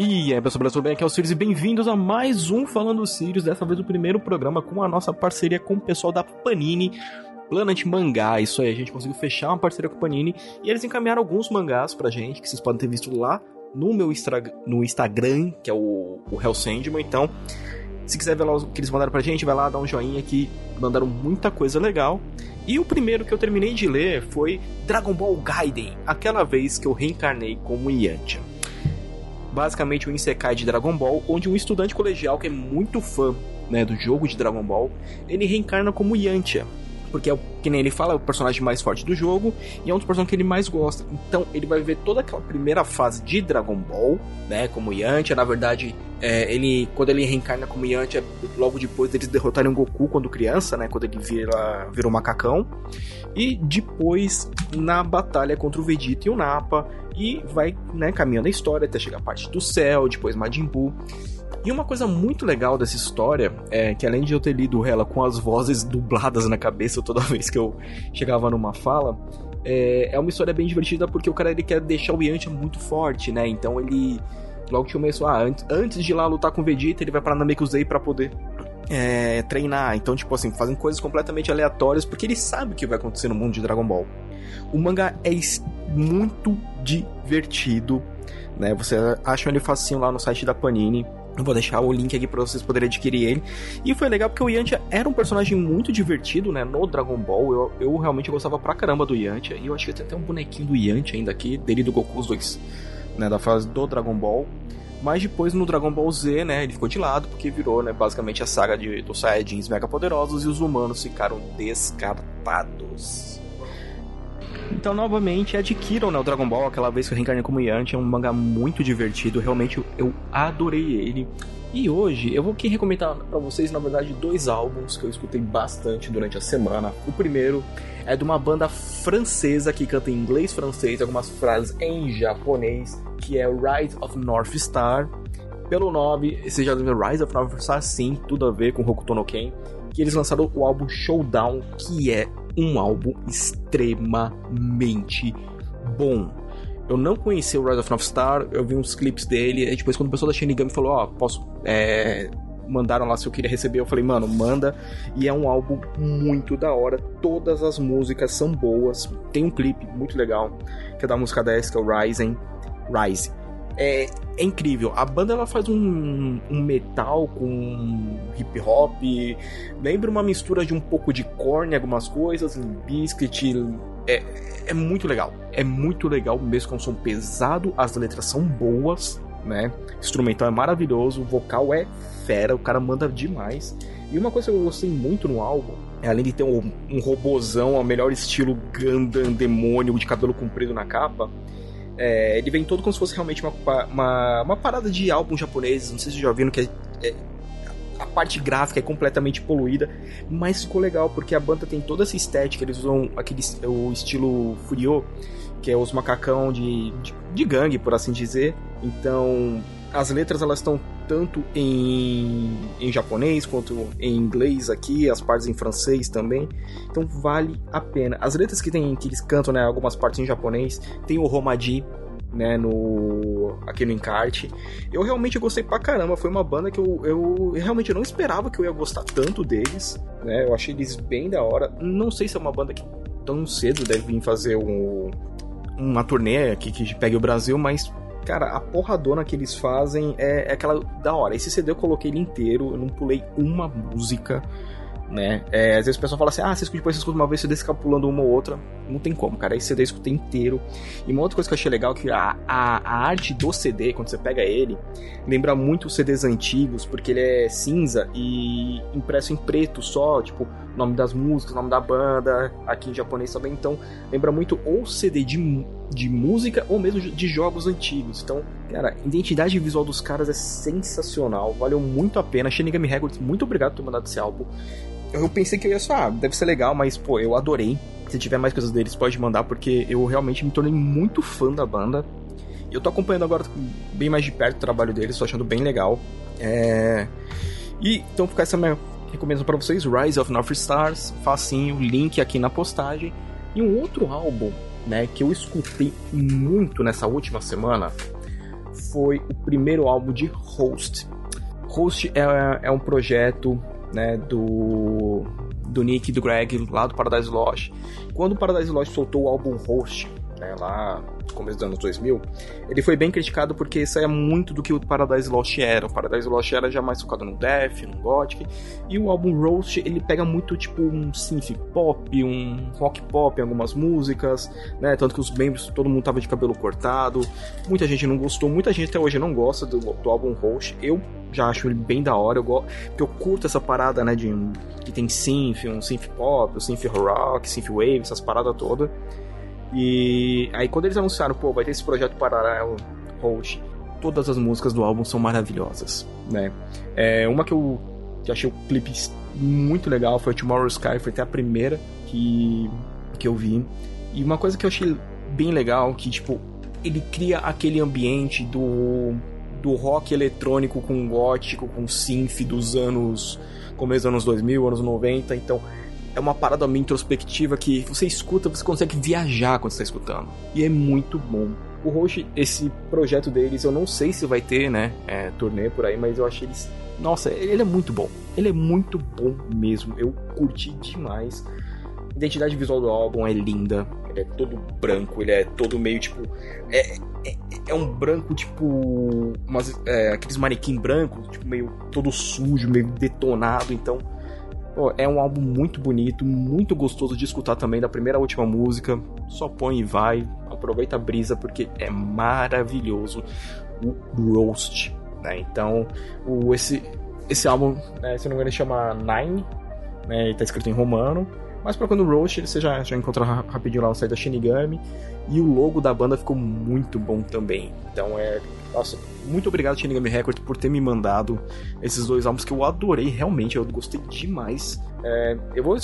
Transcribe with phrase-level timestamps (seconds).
[0.00, 0.92] E aí, pessoal, tudo bem?
[0.92, 4.20] Aqui é o Sirius e bem-vindos a mais um Falando Sirius, dessa vez o primeiro
[4.20, 6.92] programa com a nossa parceria com o pessoal da Panini,
[7.50, 8.40] Planet Mangá.
[8.40, 11.50] Isso aí, a gente conseguiu fechar uma parceria com a Panini e eles encaminharam alguns
[11.50, 13.42] mangás pra gente, que vocês podem ter visto lá
[13.74, 14.12] no meu
[14.68, 17.04] no Instagram, que é o, o Hell Sandman.
[17.04, 17.28] Então,
[18.06, 20.22] se quiser ver lá o que eles mandaram pra gente, vai lá dar um joinha
[20.22, 22.20] que mandaram muita coisa legal.
[22.68, 26.86] E o primeiro que eu terminei de ler foi Dragon Ball Gaiden, aquela vez que
[26.86, 28.57] eu reencarnei como Yantia
[29.58, 33.34] basicamente um Isekai de Dragon Ball, onde um estudante colegial que é muito fã
[33.68, 34.88] né, do jogo de Dragon Ball,
[35.28, 36.64] ele reencarna como Yantia.
[37.10, 39.52] Porque é o que nem ele fala, é o personagem mais forte do jogo
[39.84, 41.04] e é um dos personagens que ele mais gosta.
[41.10, 44.18] Então ele vai ver toda aquela primeira fase de Dragon Ball,
[44.48, 44.68] né?
[44.68, 45.34] Como Yantia.
[45.34, 48.22] Na verdade, é, ele quando ele reencarna como Yantia,
[48.56, 50.88] logo depois deles derrotarem o Goku quando criança, né?
[50.88, 52.66] Quando ele vira, vira um macacão.
[53.34, 56.86] E depois na batalha contra o Vegeta e o Nappa.
[57.16, 60.94] E vai né, caminhando a história até chegar a parte do céu, depois Majin Buu.
[61.64, 65.04] E uma coisa muito legal dessa história é que além de eu ter lido ela
[65.04, 67.76] com as vozes dubladas na cabeça toda vez que eu
[68.12, 69.18] chegava numa fala,
[69.64, 72.78] é, é uma história bem divertida porque o cara ele quer deixar o Yantia muito
[72.78, 73.46] forte, né?
[73.46, 74.20] Então ele
[74.70, 77.20] logo que começou, ah, antes, antes de ir lá lutar com o Vegeta, ele vai
[77.20, 78.30] para Namekusei para poder
[78.88, 79.96] é, treinar.
[79.96, 83.34] Então, tipo assim, fazem coisas completamente aleatórias porque ele sabe o que vai acontecer no
[83.34, 84.06] mundo de Dragon Ball.
[84.72, 85.30] O mangá é
[85.94, 88.02] muito divertido,
[88.58, 88.74] né?
[88.74, 91.06] Você acha ele facinho lá no site da Panini.
[91.38, 93.42] Eu vou deixar o link aqui para vocês poderem adquirir ele.
[93.84, 96.64] E foi legal porque o Yantia era um personagem muito divertido, né?
[96.64, 97.52] No Dragon Ball.
[97.52, 99.56] Eu, eu realmente gostava pra caramba do Yantia.
[99.56, 102.58] E eu tem até um bonequinho do Yantia ainda aqui, dele do Goku, os dois,
[103.16, 103.28] né?
[103.28, 104.48] Da fase do Dragon Ball.
[105.00, 108.42] Mas depois no Dragon Ball Z, né, ele ficou de lado porque virou, né, basicamente
[108.42, 113.40] a saga de, dos Saiyajins mega poderosos e os humanos ficaram descartados.
[114.70, 117.98] Então, novamente, adquiram né, o Dragon Ball, aquela vez que eu reencarnei como Yanti, é
[117.98, 121.26] um mangá muito divertido, realmente eu adorei ele.
[121.72, 125.40] E hoje eu vou aqui recomendar para vocês, na verdade, dois álbuns que eu escutei
[125.40, 126.92] bastante durante a semana.
[127.06, 127.62] O primeiro
[128.06, 133.36] é de uma banda francesa que canta em inglês francês, algumas frases em japonês, que
[133.36, 135.10] é Rise of North Star.
[135.68, 137.82] Pelo nome, você já viu Rise of North Star?
[137.82, 139.52] Sim, tudo a ver com Hokuto no Ken.
[139.90, 142.26] Que eles lançaram o álbum Showdown, que é
[142.58, 145.34] um álbum extremamente
[145.96, 146.30] bom.
[146.88, 149.94] Eu não conhecia o Rise of North Star, eu vi uns clipes dele, e depois
[149.96, 151.46] quando o pessoal da Shinigami falou, ó, oh, posso...
[151.64, 152.30] É,
[152.66, 154.74] mandaram lá se eu queria receber, eu falei, mano, manda.
[155.16, 159.10] E é um álbum muito da hora, todas as músicas são boas.
[159.32, 160.50] Tem um clipe muito legal,
[160.98, 162.36] que é da música 10, que é o Rising.
[162.90, 163.37] Rise
[163.78, 164.06] é,
[164.36, 164.92] é incrível.
[164.96, 169.00] A banda ela faz um, um metal com hip hop,
[169.80, 173.56] lembra uma mistura de um pouco de corne, algumas coisas, biscuit.
[174.06, 174.22] É,
[174.66, 175.32] é muito legal.
[175.52, 179.72] É muito legal mesmo com um som pesado, as letras são boas, né?
[179.96, 181.86] O instrumental é maravilhoso, o vocal é
[182.26, 183.76] fera, o cara manda demais.
[184.10, 186.98] E uma coisa que eu gostei muito no álbum, é, além de ter um, um
[187.00, 191.30] robozão, ao melhor estilo Gundam demônio de cabelo comprido na capa,
[191.98, 193.52] é, ele vem todo como se fosse realmente uma,
[193.86, 195.90] uma, uma, parada de álbum japonês.
[195.90, 196.68] Não sei se vocês já viram que é,
[197.02, 197.14] é,
[197.98, 199.90] a parte gráfica é completamente poluída,
[200.30, 202.62] mas ficou legal porque a banda tem toda essa estética.
[202.64, 205.04] Eles usam aquele o estilo Furio,
[205.60, 208.54] que é os macacão de, de, de gangue, por assim dizer.
[208.80, 209.60] Então
[209.92, 215.54] as letras elas estão tanto em, em japonês quanto em inglês aqui, as partes em
[215.54, 216.48] francês também.
[216.90, 218.18] Então vale a pena.
[218.20, 221.84] As letras que tem que eles cantam, né, algumas partes em japonês, tem o Romadi,
[222.32, 224.50] né, no aqui no encarte.
[224.92, 228.58] Eu realmente gostei pra caramba, foi uma banda que eu, eu realmente não esperava que
[228.60, 230.44] eu ia gostar tanto deles, né?
[230.44, 231.72] Eu achei eles bem da hora.
[231.80, 232.84] Não sei se é uma banda que
[233.24, 235.10] tão cedo deve vir fazer um,
[235.78, 237.90] uma turnê aqui que pegue o Brasil, mas
[238.28, 241.34] Cara, a porradona que eles fazem é, é aquela da hora.
[241.34, 244.42] Esse CD eu coloquei ele inteiro, eu não pulei uma música
[245.10, 245.42] né?
[245.50, 247.40] É, às vezes o pessoal fala assim, ah, você escuta, depois você escuta uma vez,
[247.40, 248.58] você deixa escapulando uma ou outra.
[248.86, 249.56] Não tem como, cara.
[249.56, 250.60] Esse CD eu escutei inteiro.
[251.06, 253.50] E uma outra coisa que eu achei legal é que a, a, a, arte do
[253.50, 254.76] CD, quando você pega ele,
[255.26, 260.46] lembra muito os CDs antigos, porque ele é cinza e impresso em preto só, tipo,
[260.78, 263.52] nome das músicas, nome da banda, aqui em japonês também.
[263.52, 263.78] Então,
[264.10, 268.22] lembra muito ou CD de, de música ou mesmo de jogos antigos.
[268.22, 272.50] Então, cara, a identidade visual dos caras é sensacional, valeu muito a pena.
[272.50, 274.44] Shinigami Records, muito obrigado por ter mandado esse álbum.
[275.12, 277.78] Eu pensei que eu ia só, ah, deve ser legal, mas pô, eu adorei.
[278.08, 281.66] Se tiver mais coisas deles, pode mandar, porque eu realmente me tornei muito fã da
[281.66, 282.04] banda.
[282.70, 283.44] Eu tô acompanhando agora
[283.94, 285.98] bem mais de perto o trabalho deles, tô achando bem legal.
[286.38, 287.06] É...
[287.80, 288.76] E então fica essa minha
[289.10, 293.12] recomendação para vocês, Rise of North Stars, facinho, link aqui na postagem.
[293.54, 294.52] E um outro álbum,
[294.86, 297.90] né, que eu escutei muito nessa última semana
[298.92, 301.06] foi o primeiro álbum de Host.
[301.66, 303.60] Host é, é um projeto
[303.92, 305.24] né, do,
[305.66, 307.70] do Nick e do Greg lá do Paradise Lost.
[308.14, 312.20] Quando o Paradise Lost soltou o álbum Host, né, lá no começo dos anos 2000,
[312.68, 315.86] ele foi bem criticado porque isso é muito do que o Paradise Lost era.
[315.86, 318.46] O Paradise Lost era já mais focado no death, no gothic,
[318.88, 323.42] e o álbum Roast, ele pega muito tipo um synth pop, um rock pop em
[323.42, 324.50] algumas músicas,
[324.80, 327.20] né, tanto que os membros, todo mundo tava de cabelo cortado,
[327.68, 331.00] muita gente não gostou, muita gente até hoje não gosta do, do álbum Roast, eu
[331.32, 334.34] já acho ele bem da hora, eu porque eu curto essa parada, né, de
[334.84, 338.90] que tem synth, um synth pop, um synth rock, synth wave, essas paradas todas.
[339.72, 342.76] E aí quando eles anunciaram, pô, vai ter esse projeto paralelo
[343.20, 343.62] Host,
[344.00, 346.52] todas as músicas do álbum são maravilhosas, né?
[346.96, 347.80] É, uma que eu
[348.24, 348.92] que achei o clipe
[349.34, 352.68] muito legal foi Tomorrow Sky, foi até a primeira que,
[353.18, 353.64] que eu vi.
[354.12, 354.96] E uma coisa que eu achei
[355.30, 356.40] bem legal, que tipo,
[356.84, 359.14] ele cria aquele ambiente do,
[359.62, 363.38] do rock eletrônico com gótico, com synth dos anos,
[363.76, 365.60] começo dos anos 2000, anos 90, então
[366.18, 370.28] é uma parada meio introspectiva que você escuta, você consegue viajar quando está escutando.
[370.54, 371.48] E é muito bom.
[371.84, 375.86] O Roche, esse projeto deles, eu não sei se vai ter, né, é, turnê por
[375.86, 376.68] aí, mas eu achei eles.
[376.98, 378.10] Nossa, ele é muito bom.
[378.36, 379.94] Ele é muito bom mesmo.
[379.96, 381.46] Eu curti demais.
[382.12, 383.86] A identidade visual do álbum é linda.
[384.10, 386.22] Ele é todo branco, ele é todo meio tipo.
[386.72, 387.36] É, é,
[387.68, 389.32] é um branco tipo.
[389.46, 393.72] Umas, é, aqueles manequim brancos, tipo, meio todo sujo, meio detonado.
[393.72, 393.98] Então
[394.96, 398.98] É um álbum muito bonito, muito gostoso de escutar também, da primeira à última música.
[399.26, 403.24] Só põe e vai, aproveita a brisa porque é maravilhoso
[403.82, 404.94] o Roast.
[405.22, 405.40] Né?
[405.40, 405.86] Então,
[406.26, 406.82] o, esse,
[407.28, 409.44] esse álbum, né, se não me engano, chama Nine,
[410.06, 411.26] né, ele tá escrito em romano.
[411.64, 414.80] Mas procurando o Roast, você já, já encontra rapidinho lá o site da Shinigami.
[415.28, 417.72] E o logo da banda ficou muito bom também.
[417.92, 418.40] Então é
[418.72, 421.40] nossa, muito obrigado, Shinigami Record, por ter me mandado
[421.82, 424.80] esses dois álbuns que eu adorei, realmente, eu gostei demais.
[425.02, 425.76] É, eu vou.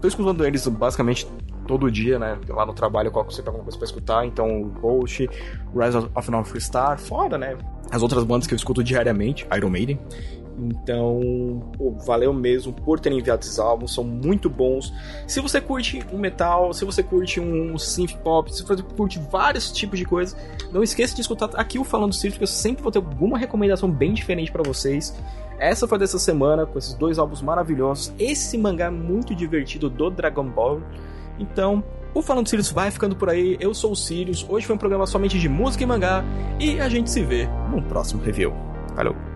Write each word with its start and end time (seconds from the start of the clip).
tô 0.00 0.08
escutando 0.08 0.44
eles 0.44 0.66
basicamente 0.66 1.26
todo 1.66 1.90
dia, 1.90 2.18
né? 2.18 2.38
Lá 2.48 2.64
no 2.64 2.72
trabalho 2.72 3.08
eu 3.08 3.12
coloco 3.12 3.32
sempre 3.32 3.50
alguma 3.50 3.64
coisa 3.64 3.78
pra 3.78 3.84
escutar. 3.84 4.26
Então, 4.26 4.62
Ghost, 4.80 5.28
Rise 5.74 6.08
of 6.14 6.30
North 6.30 6.56
Star, 6.58 6.98
fora, 6.98 7.36
né? 7.36 7.56
As 7.90 8.02
outras 8.02 8.24
bandas 8.24 8.46
que 8.46 8.54
eu 8.54 8.56
escuto 8.56 8.82
diariamente, 8.82 9.46
Iron 9.54 9.70
Maiden. 9.70 9.98
Então, 10.56 11.62
pô, 11.76 11.92
valeu 12.06 12.32
mesmo 12.32 12.72
por 12.72 13.00
terem 13.00 13.18
enviado 13.18 13.42
esses 13.42 13.58
álbuns, 13.58 13.92
são 13.92 14.04
muito 14.04 14.48
bons. 14.48 14.92
Se 15.26 15.40
você 15.40 15.60
curte 15.60 16.04
um 16.12 16.18
metal, 16.18 16.72
se 16.72 16.84
você 16.84 17.02
curte 17.02 17.40
um 17.40 17.76
synth 17.76 18.16
pop, 18.18 18.54
se 18.54 18.62
você 18.62 18.82
curte 18.82 19.18
vários 19.30 19.72
tipos 19.72 19.98
de 19.98 20.04
coisas, 20.04 20.36
não 20.72 20.82
esqueça 20.82 21.14
de 21.14 21.20
escutar 21.20 21.50
aqui 21.54 21.78
o 21.78 21.84
Falando 21.84 22.14
Circo, 22.14 22.38
que 22.38 22.44
eu 22.44 22.48
sempre 22.48 22.82
vou 22.82 22.92
ter 22.92 22.98
alguma 22.98 23.36
recomendação 23.36 23.90
bem 23.90 24.12
diferente 24.12 24.52
para 24.52 24.62
vocês. 24.62 25.14
Essa 25.58 25.86
foi 25.86 25.98
dessa 25.98 26.18
semana, 26.18 26.66
com 26.66 26.78
esses 26.78 26.94
dois 26.94 27.18
álbuns 27.18 27.42
maravilhosos, 27.42 28.12
esse 28.18 28.56
mangá 28.58 28.90
muito 28.90 29.34
divertido 29.34 29.88
do 29.88 30.10
Dragon 30.10 30.48
Ball. 30.48 30.80
Então, 31.38 31.82
o 32.14 32.22
Falando 32.22 32.48
Sirius 32.48 32.70
vai 32.70 32.90
ficando 32.92 33.16
por 33.16 33.28
aí. 33.28 33.56
Eu 33.58 33.74
sou 33.74 33.90
o 33.90 33.96
Sirius. 33.96 34.46
Hoje 34.48 34.66
foi 34.66 34.76
um 34.76 34.78
programa 34.78 35.04
somente 35.04 35.38
de 35.38 35.48
música 35.48 35.82
e 35.82 35.86
mangá. 35.86 36.24
E 36.60 36.80
a 36.80 36.88
gente 36.88 37.10
se 37.10 37.22
vê 37.24 37.48
no 37.70 37.82
próximo 37.82 38.22
review. 38.22 38.52
Valeu! 38.94 39.33